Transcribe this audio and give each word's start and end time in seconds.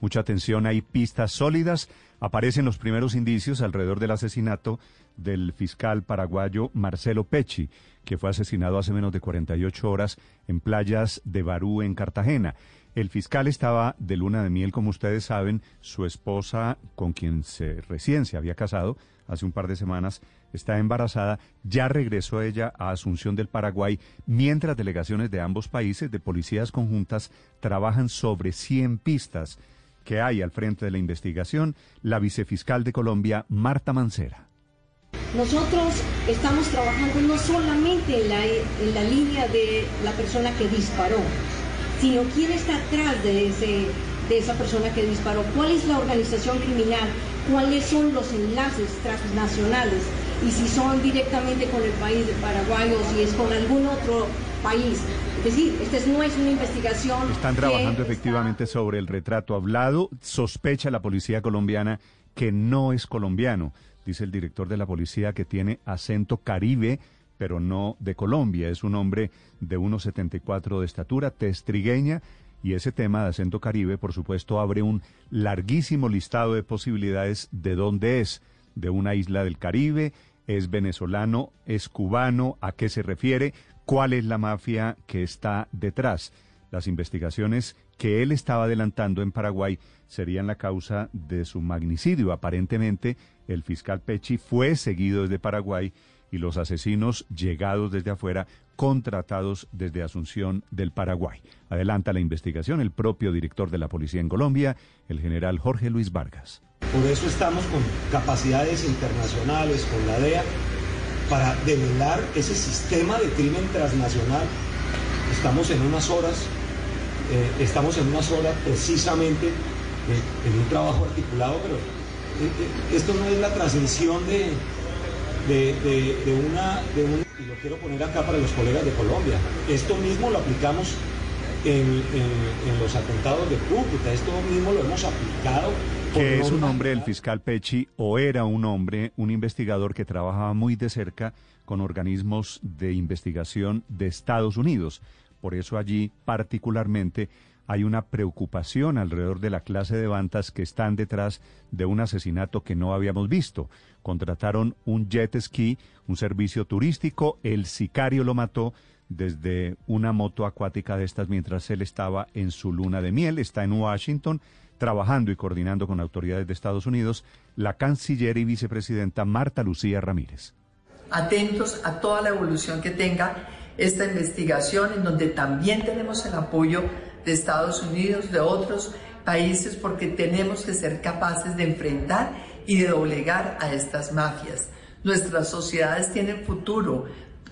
Mucha 0.00 0.20
atención, 0.20 0.66
hay 0.66 0.80
pistas 0.80 1.32
sólidas. 1.32 1.88
Aparecen 2.20 2.64
los 2.64 2.78
primeros 2.78 3.14
indicios 3.14 3.60
alrededor 3.60 4.00
del 4.00 4.12
asesinato 4.12 4.78
del 5.16 5.52
fiscal 5.52 6.02
paraguayo 6.02 6.70
Marcelo 6.74 7.24
Pecci, 7.24 7.68
que 8.04 8.18
fue 8.18 8.30
asesinado 8.30 8.78
hace 8.78 8.92
menos 8.92 9.12
de 9.12 9.20
48 9.20 9.90
horas 9.90 10.16
en 10.46 10.60
playas 10.60 11.20
de 11.24 11.42
Barú, 11.42 11.82
en 11.82 11.94
Cartagena. 11.94 12.54
El 12.94 13.10
fiscal 13.10 13.46
estaba 13.46 13.96
de 13.98 14.16
luna 14.16 14.42
de 14.42 14.50
miel, 14.50 14.72
como 14.72 14.90
ustedes 14.90 15.24
saben, 15.24 15.62
su 15.80 16.04
esposa, 16.06 16.78
con 16.94 17.12
quien 17.12 17.42
se 17.44 17.80
recién 17.82 18.24
se 18.24 18.36
había 18.36 18.54
casado 18.54 18.96
hace 19.28 19.44
un 19.44 19.52
par 19.52 19.68
de 19.68 19.76
semanas, 19.76 20.22
está 20.52 20.78
embarazada, 20.78 21.38
ya 21.62 21.86
regresó 21.88 22.42
ella 22.42 22.72
a 22.78 22.90
Asunción 22.90 23.36
del 23.36 23.48
Paraguay, 23.48 24.00
mientras 24.26 24.76
delegaciones 24.76 25.30
de 25.30 25.40
ambos 25.40 25.68
países 25.68 26.10
de 26.10 26.18
policías 26.18 26.72
conjuntas 26.72 27.30
trabajan 27.60 28.08
sobre 28.08 28.52
100 28.52 28.98
pistas 28.98 29.58
que 30.08 30.22
hay 30.22 30.40
al 30.40 30.50
frente 30.50 30.86
de 30.86 30.90
la 30.90 30.96
investigación, 30.96 31.76
la 32.00 32.18
vicefiscal 32.18 32.82
de 32.82 32.94
Colombia, 32.94 33.44
Marta 33.50 33.92
Mancera. 33.92 34.48
Nosotros 35.36 36.00
estamos 36.26 36.66
trabajando 36.68 37.20
no 37.20 37.36
solamente 37.36 38.22
en 38.22 38.28
la, 38.30 38.42
en 38.46 38.94
la 38.94 39.02
línea 39.02 39.46
de 39.48 39.84
la 40.02 40.12
persona 40.12 40.50
que 40.56 40.66
disparó, 40.66 41.18
sino 42.00 42.22
quién 42.34 42.52
está 42.52 42.76
atrás 42.76 43.22
de, 43.22 43.48
ese, 43.48 43.88
de 44.30 44.38
esa 44.38 44.54
persona 44.54 44.88
que 44.94 45.04
disparó, 45.04 45.42
cuál 45.54 45.72
es 45.72 45.84
la 45.84 45.98
organización 45.98 46.56
criminal, 46.56 47.06
cuáles 47.52 47.84
son 47.84 48.14
los 48.14 48.32
enlaces 48.32 48.88
transnacionales 49.02 50.04
y 50.42 50.50
si 50.50 50.68
son 50.68 51.02
directamente 51.02 51.66
con 51.66 51.82
el 51.82 51.92
país 52.00 52.26
de 52.26 52.32
Paraguay 52.40 52.94
o 52.94 53.12
si 53.12 53.24
es 53.24 53.34
con 53.34 53.52
algún 53.52 53.86
otro 53.86 54.26
país. 54.62 55.02
Es 55.38 55.44
decir, 55.44 55.74
esta 55.80 56.10
no 56.10 56.22
es 56.22 56.36
una 56.36 56.50
investigación. 56.50 57.30
Están 57.30 57.56
trabajando 57.56 58.02
efectivamente 58.02 58.66
sobre 58.66 58.98
el 58.98 59.06
retrato 59.06 59.54
hablado. 59.54 60.10
Sospecha 60.20 60.90
la 60.90 61.02
policía 61.02 61.42
colombiana 61.42 62.00
que 62.34 62.52
no 62.52 62.92
es 62.92 63.06
colombiano. 63.06 63.72
Dice 64.04 64.24
el 64.24 64.30
director 64.30 64.68
de 64.68 64.76
la 64.76 64.86
policía 64.86 65.32
que 65.32 65.44
tiene 65.44 65.80
acento 65.84 66.38
caribe 66.38 66.98
pero 67.38 67.60
no 67.60 67.96
de 68.00 68.16
Colombia. 68.16 68.68
Es 68.68 68.84
un 68.84 68.96
hombre 68.96 69.30
de 69.60 69.78
1,74 69.78 70.80
de 70.80 70.84
estatura, 70.84 71.30
testrigueña, 71.30 72.20
y 72.62 72.74
ese 72.74 72.90
tema 72.90 73.22
de 73.22 73.28
acento 73.28 73.60
caribe, 73.60 73.98
por 73.98 74.12
supuesto, 74.12 74.60
abre 74.60 74.82
un 74.82 75.02
larguísimo 75.30 76.08
listado 76.08 76.54
de 76.54 76.64
posibilidades 76.64 77.48
de 77.52 77.76
dónde 77.76 78.20
es, 78.20 78.42
de 78.74 78.90
una 78.90 79.14
isla 79.14 79.44
del 79.44 79.58
Caribe, 79.58 80.12
es 80.48 80.68
venezolano, 80.68 81.52
es 81.66 81.88
cubano, 81.88 82.58
a 82.60 82.72
qué 82.72 82.88
se 82.88 83.02
refiere, 83.02 83.54
cuál 83.88 84.12
es 84.12 84.26
la 84.26 84.36
mafia 84.36 84.98
que 85.06 85.22
está 85.22 85.66
detrás. 85.72 86.34
Las 86.70 86.86
investigaciones 86.86 87.74
que 87.96 88.22
él 88.22 88.32
estaba 88.32 88.64
adelantando 88.64 89.22
en 89.22 89.32
Paraguay 89.32 89.78
serían 90.06 90.46
la 90.46 90.56
causa 90.56 91.08
de 91.14 91.46
su 91.46 91.62
magnicidio. 91.62 92.32
Aparentemente, 92.32 93.16
el 93.46 93.62
fiscal 93.62 94.02
Pechi 94.02 94.36
fue 94.36 94.76
seguido 94.76 95.22
desde 95.22 95.38
Paraguay 95.38 95.94
y 96.30 96.36
los 96.36 96.58
asesinos 96.58 97.24
llegados 97.34 97.90
desde 97.90 98.10
afuera, 98.10 98.46
contratados 98.76 99.68
desde 99.72 100.02
Asunción 100.02 100.66
del 100.70 100.90
Paraguay. 100.90 101.40
Adelanta 101.70 102.12
la 102.12 102.20
investigación 102.20 102.82
el 102.82 102.90
propio 102.90 103.32
director 103.32 103.70
de 103.70 103.78
la 103.78 103.88
policía 103.88 104.20
en 104.20 104.28
Colombia, 104.28 104.76
el 105.08 105.18
general 105.18 105.58
Jorge 105.58 105.88
Luis 105.88 106.12
Vargas. 106.12 106.60
Por 106.92 107.06
eso 107.06 107.26
estamos 107.26 107.64
con 107.66 107.80
capacidades 108.12 108.86
internacionales, 108.86 109.88
con 109.90 110.06
la 110.06 110.18
DEA, 110.20 110.42
para 111.28 111.54
develar 111.66 112.20
ese 112.34 112.54
sistema 112.54 113.18
de 113.18 113.28
crimen 113.30 113.66
transnacional. 113.72 114.46
Estamos 115.32 115.70
en 115.70 115.82
unas 115.82 116.08
horas, 116.10 116.34
eh, 117.30 117.62
estamos 117.62 117.96
en 117.98 118.08
unas 118.08 118.30
horas 118.32 118.54
precisamente 118.64 119.48
eh, 119.48 120.46
en 120.46 120.58
un 120.58 120.68
trabajo 120.68 121.04
articulado, 121.04 121.60
pero 121.62 121.76
eh, 121.76 122.96
esto 122.96 123.14
no 123.14 123.24
es 123.26 123.38
la 123.38 123.52
transmisión 123.52 124.26
de, 124.26 124.52
de, 125.48 126.42
una, 126.48 126.80
y 126.96 127.46
lo 127.46 127.54
quiero 127.60 127.76
poner 127.76 128.02
acá 128.02 128.24
para 128.24 128.38
los 128.38 128.50
colegas 128.52 128.84
de 128.84 128.92
Colombia, 128.92 129.34
esto 129.68 129.96
mismo 129.96 130.30
lo 130.30 130.38
aplicamos 130.38 130.94
en, 131.64 132.02
los 132.80 132.94
atentados 132.94 133.48
de 133.50 133.56
Cúcuta, 133.56 134.12
esto 134.12 134.30
mismo 134.50 134.72
lo 134.72 134.80
hemos 134.80 135.04
aplicado. 135.04 135.72
Que 136.14 136.40
es 136.40 136.50
un 136.50 136.64
hombre, 136.64 136.92
el 136.92 137.02
fiscal 137.02 137.40
Pechi, 137.40 137.88
o 137.96 138.18
era 138.18 138.44
un 138.44 138.64
hombre, 138.64 139.12
un 139.16 139.30
investigador 139.30 139.94
que 139.94 140.04
trabajaba 140.04 140.52
muy 140.54 140.74
de 140.74 140.90
cerca 140.90 141.32
con 141.64 141.80
organismos 141.80 142.58
de 142.62 142.92
investigación 142.92 143.84
de 143.88 144.06
Estados 144.08 144.56
Unidos. 144.56 145.00
Por 145.40 145.54
eso 145.54 145.78
allí 145.78 146.10
particularmente 146.24 147.28
hay 147.68 147.84
una 147.84 148.06
preocupación 148.06 148.96
alrededor 148.96 149.40
de 149.40 149.50
la 149.50 149.60
clase 149.60 149.96
de 149.96 150.06
bandas 150.06 150.50
que 150.50 150.62
están 150.62 150.96
detrás 150.96 151.42
de 151.70 151.84
un 151.84 152.00
asesinato 152.00 152.64
que 152.64 152.74
no 152.74 152.94
habíamos 152.94 153.28
visto. 153.28 153.68
Contrataron 154.02 154.74
un 154.86 155.10
jet 155.10 155.38
ski, 155.38 155.78
un 156.06 156.16
servicio 156.16 156.64
turístico, 156.64 157.38
el 157.42 157.66
sicario 157.66 158.24
lo 158.24 158.34
mató 158.34 158.72
desde 159.10 159.76
una 159.86 160.12
moto 160.12 160.46
acuática 160.46 160.96
de 160.96 161.04
estas 161.04 161.28
mientras 161.28 161.70
él 161.70 161.82
estaba 161.82 162.26
en 162.34 162.50
su 162.50 162.72
luna 162.72 163.02
de 163.02 163.12
miel, 163.12 163.38
está 163.38 163.64
en 163.64 163.72
Washington 163.72 164.40
trabajando 164.78 165.30
y 165.30 165.36
coordinando 165.36 165.86
con 165.86 166.00
autoridades 166.00 166.46
de 166.46 166.52
Estados 166.52 166.86
Unidos, 166.86 167.24
la 167.56 167.74
canciller 167.74 168.38
y 168.38 168.44
vicepresidenta 168.44 169.24
Marta 169.24 169.62
Lucía 169.62 170.00
Ramírez. 170.00 170.54
Atentos 171.10 171.80
a 171.84 172.00
toda 172.00 172.22
la 172.22 172.30
evolución 172.30 172.80
que 172.80 172.90
tenga 172.90 173.48
esta 173.76 174.04
investigación, 174.04 174.92
en 174.94 175.04
donde 175.04 175.28
también 175.28 175.84
tenemos 175.84 176.24
el 176.26 176.34
apoyo 176.34 176.82
de 177.24 177.32
Estados 177.32 177.82
Unidos, 177.82 178.30
de 178.30 178.40
otros 178.40 178.94
países, 179.24 179.76
porque 179.76 180.08
tenemos 180.08 180.64
que 180.64 180.74
ser 180.74 181.00
capaces 181.00 181.56
de 181.56 181.64
enfrentar 181.64 182.32
y 182.66 182.78
de 182.78 182.88
doblegar 182.88 183.58
a 183.60 183.72
estas 183.72 184.12
mafias. 184.12 184.68
Nuestras 185.04 185.48
sociedades 185.48 186.12
tienen 186.12 186.44
futuro. 186.44 187.06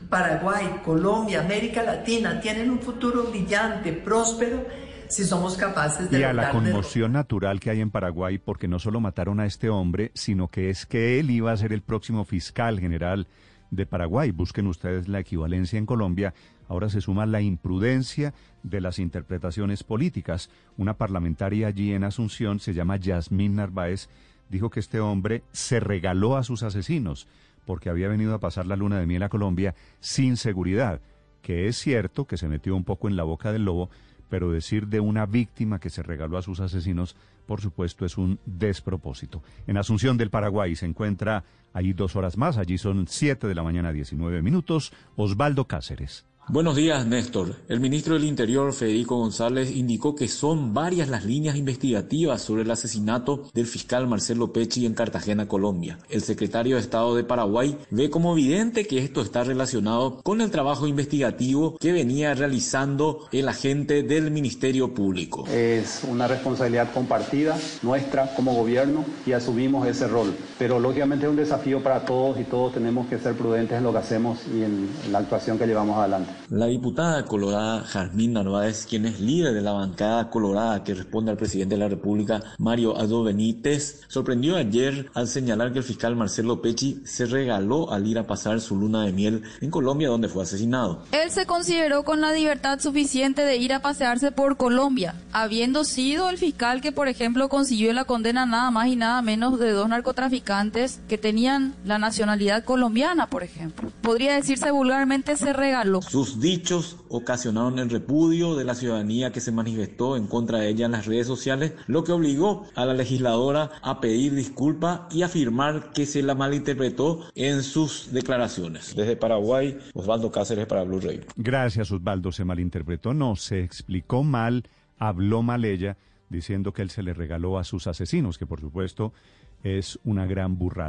Paraguay, 0.09 0.81
Colombia, 0.85 1.41
América 1.41 1.83
Latina 1.83 2.41
tienen 2.41 2.71
un 2.71 2.81
futuro 2.81 3.25
brillante, 3.25 3.93
próspero, 3.93 4.65
si 5.09 5.25
somos 5.25 5.57
capaces 5.57 6.11
de... 6.11 6.21
Y 6.21 6.23
a 6.23 6.33
la 6.33 6.51
conmoción 6.51 7.13
natural 7.13 7.61
que 7.61 7.71
hay 7.71 7.81
en 7.81 7.91
Paraguay, 7.91 8.39
porque 8.39 8.69
no 8.69 8.79
solo 8.79 9.01
mataron 9.01 9.41
a 9.41 9.47
este 9.47 9.71
hombre, 9.71 10.11
sino 10.15 10.49
que 10.49 10.71
es 10.71 10.87
que 10.87 11.19
él 11.19 11.31
iba 11.31 11.53
a 11.53 11.57
ser 11.57 11.73
el 11.73 11.83
próximo 11.83 12.25
fiscal 12.25 12.81
general 12.81 13.27
de 13.71 13.87
Paraguay. 13.87 14.31
Busquen 14.31 14.67
ustedes 14.67 15.09
la 15.09 15.21
equivalencia 15.21 15.79
en 15.79 15.87
Colombia. 15.87 16.35
Ahora 16.69 16.89
se 16.89 17.01
suma 17.01 17.27
la 17.27 17.41
imprudencia 17.41 18.35
de 18.63 18.81
las 18.81 18.99
interpretaciones 18.99 19.85
políticas. 19.85 20.51
Una 20.77 20.95
parlamentaria 20.95 21.69
allí 21.69 21.93
en 21.93 22.05
Asunción, 22.05 22.61
se 22.61 22.75
llama 22.75 22.97
Yasmín 22.97 23.57
Narváez, 23.57 24.09
dijo 24.49 24.71
que 24.71 24.81
este 24.81 25.01
hombre 25.01 25.43
se 25.53 25.81
regaló 25.81 26.37
a 26.37 26.45
sus 26.45 26.63
asesinos 26.63 27.27
porque 27.67 27.91
había 27.91 28.09
venido 28.09 28.33
a 28.33 28.39
pasar 28.39 28.67
la 28.67 28.77
luna 28.77 28.99
de 28.99 29.07
miel 29.07 29.25
a 29.25 29.29
Colombia 29.29 29.75
sin 30.01 30.39
seguridad, 30.39 31.01
que 31.43 31.67
es 31.67 31.77
cierto 31.77 32.25
que 32.25 32.39
se 32.39 32.49
metió 32.49 32.75
un 32.75 32.85
poco 32.85 33.09
en 33.09 33.17
la 33.17 33.25
boca 33.25 33.53
del 33.53 33.65
lobo, 33.65 33.91
pero 34.29 34.51
decir 34.51 34.89
de 34.89 35.01
una 35.01 35.27
víctima 35.27 35.79
que 35.79 35.91
se 35.91 36.03
regaló 36.03 36.39
a 36.39 36.43
sus 36.43 36.61
asesinos, 36.61 37.17
por 37.47 37.61
supuesto, 37.61 38.05
es 38.05 38.19
un 38.19 38.39
despropósito. 38.45 39.43
En 39.67 39.77
Asunción 39.77 40.17
del 40.17 40.31
Paraguay 40.31 40.75
se 40.77 40.87
encuentra 40.87 41.45
ahí 41.73 41.93
dos 41.93 42.17
horas 42.17 42.37
más, 42.37 42.57
allí 42.59 42.79
son 42.79 43.07
siete 43.09 43.47
de 43.47 43.55
la 43.55 43.63
mañana, 43.63 43.93
19 43.93 44.43
minutos, 44.43 44.93
Osvaldo 45.17 45.67
Cáceres. 45.67 46.25
Buenos 46.49 46.77
días, 46.77 47.05
Néstor. 47.05 47.57
El 47.69 47.81
ministro 47.81 48.15
del 48.15 48.23
Interior, 48.23 48.73
Federico 48.73 49.17
González, 49.17 49.75
indicó 49.75 50.15
que 50.15 50.29
son 50.29 50.73
varias 50.73 51.09
las 51.09 51.25
líneas 51.25 51.57
investigativas 51.57 52.41
sobre 52.41 52.63
el 52.63 52.71
asesinato 52.71 53.51
del 53.53 53.67
fiscal 53.67 54.07
Marcelo 54.07 54.53
Pecci 54.53 54.87
en 54.87 54.95
Cartagena, 54.95 55.49
Colombia. 55.49 55.99
El 56.09 56.23
secretario 56.23 56.77
de 56.77 56.83
Estado 56.83 57.17
de 57.17 57.25
Paraguay 57.25 57.77
ve 57.91 58.11
como 58.11 58.33
evidente 58.33 58.87
que 58.87 59.01
esto 59.01 59.23
está 59.23 59.43
relacionado 59.43 60.23
con 60.23 60.41
el 60.41 60.53
trabajo 60.53 60.87
investigativo 60.87 61.77
que 61.79 61.91
venía 61.91 62.33
realizando 62.33 63.27
el 63.33 63.49
agente 63.49 64.05
del 64.05 64.31
Ministerio 64.31 64.95
Público. 64.95 65.49
Es 65.49 66.05
una 66.09 66.29
responsabilidad 66.29 66.93
compartida 66.93 67.59
nuestra 67.83 68.33
como 68.37 68.55
gobierno 68.55 69.05
y 69.27 69.33
asumimos 69.33 69.85
ese 69.89 70.07
rol. 70.07 70.33
Pero 70.61 70.79
lógicamente 70.79 71.27
es 71.27 71.31
un 71.31 71.37
desafío 71.37 71.83
para 71.83 72.05
todos 72.05 72.39
y 72.39 72.45
todos 72.45 72.73
tenemos 72.73 73.09
que 73.09 73.19
ser 73.19 73.35
prudentes 73.35 73.79
en 73.79 73.83
lo 73.83 73.91
que 73.91 73.99
hacemos 73.99 74.39
y 74.55 74.63
en 74.63 74.89
la 75.11 75.19
actuación 75.19 75.59
que 75.59 75.67
llevamos 75.67 75.99
adelante. 75.99 76.36
La 76.51 76.67
diputada 76.67 77.25
colorada 77.25 77.83
Jazmín 77.83 78.35
Narváez, 78.35 78.87
quien 78.87 79.07
es 79.07 79.21
líder 79.21 79.55
de 79.55 79.63
la 79.63 79.73
bancada 79.73 80.31
colorada 80.31 80.85
que 80.85 80.95
responde 80.95 81.31
al 81.31 81.37
presidente 81.37 81.75
de 81.75 81.81
la 81.81 81.89
República, 81.89 82.41
Mario 82.59 82.97
Aldo 82.97 83.25
Benítez, 83.25 84.01
sorprendió 84.09 84.57
ayer 84.57 85.11
al 85.15 85.27
señalar 85.27 85.73
que 85.73 85.79
el 85.79 85.85
fiscal 85.85 86.15
Marcelo 86.15 86.63
Pecci 86.63 87.03
se 87.05 87.27
regaló 87.27 87.93
al 87.93 88.07
ir 88.07 88.19
a 88.19 88.27
pasar 88.27 88.61
su 88.61 88.77
luna 88.77 89.05
de 89.05 89.13
miel 89.13 89.43
en 89.61 89.71
Colombia, 89.71 90.09
donde 90.09 90.29
fue 90.29 90.45
asesinado. 90.45 91.03
Él 91.13 91.31
se 91.31 91.47
consideró 91.47 92.05
con 92.05 92.21
la 92.21 92.33
libertad 92.33 92.79
suficiente 92.81 93.43
de 93.43 93.57
ir 93.57 93.73
a 93.73 93.83
pasearse 93.83 94.31
por 94.31 94.57
Colombia, 94.57 95.15
habiendo 95.33 95.85
sido 95.85 96.31
el 96.31 96.39
fiscal 96.39 96.81
que, 96.81 96.93
por 96.93 97.09
ejemplo, 97.09 97.49
consiguió 97.49 97.93
la 97.93 98.05
condena 98.05 98.47
nada 98.47 98.71
más 98.71 98.89
y 98.89 98.97
nada 98.97 99.21
menos 99.23 99.59
de 99.59 99.73
dos 99.73 99.89
narcotraficantes 99.89 101.01
que 101.09 101.19
tenían 101.19 101.75
la 101.85 101.99
nacionalidad 101.99 102.65
colombiana, 102.65 103.29
por 103.29 103.43
ejemplo. 103.43 103.91
Podría 104.03 104.35
decirse 104.35 104.71
vulgarmente 104.71 105.37
se 105.37 105.53
regaló. 105.53 106.01
Sus 106.27 106.41
dichos 106.41 106.97
ocasionaron 107.09 107.79
el 107.79 107.89
repudio 107.89 108.57
de 108.57 108.65
la 108.65 108.75
ciudadanía 108.75 109.31
que 109.31 109.41
se 109.41 109.53
manifestó 109.53 110.17
en 110.17 110.27
contra 110.27 110.59
de 110.59 110.71
ella 110.71 110.87
en 110.87 110.91
las 110.91 111.07
redes 111.07 111.29
sociales, 111.29 111.75
lo 111.87 112.03
que 112.03 112.11
obligó 112.11 112.67
a 112.75 112.85
la 112.85 112.95
legisladora 112.95 113.71
a 113.81 114.01
pedir 114.01 114.35
disculpa 114.35 115.07
y 115.13 115.23
afirmar 115.23 115.93
que 115.93 116.05
se 116.05 116.25
la 116.25 116.35
malinterpretó 116.35 117.21
en 117.37 117.63
sus 117.63 118.13
declaraciones. 118.13 118.97
Desde 118.97 119.15
Paraguay, 119.15 119.79
Osvaldo 119.95 120.33
Cáceres 120.33 120.67
para 120.67 120.83
Blue 120.83 120.99
Radio. 120.99 121.21
Gracias, 121.37 121.93
Osvaldo. 121.93 122.33
Se 122.33 122.45
malinterpretó, 122.45 123.15
no, 123.15 123.37
se 123.37 123.63
explicó 123.63 124.25
mal, 124.25 124.69
habló 124.99 125.45
mal 125.45 125.65
ella, 125.65 125.97
diciendo 126.29 126.73
que 126.73 126.83
él 126.83 126.91
se 126.91 127.05
le 127.05 127.15
regaló 127.15 127.57
a 127.57 127.63
sus 127.63 127.87
asesinos, 127.87 128.37
que 128.37 128.47
por 128.47 128.61
supuesto 128.61 129.13
es 129.63 130.01
una 130.03 130.27
gran 130.27 130.59
burrada. 130.59 130.85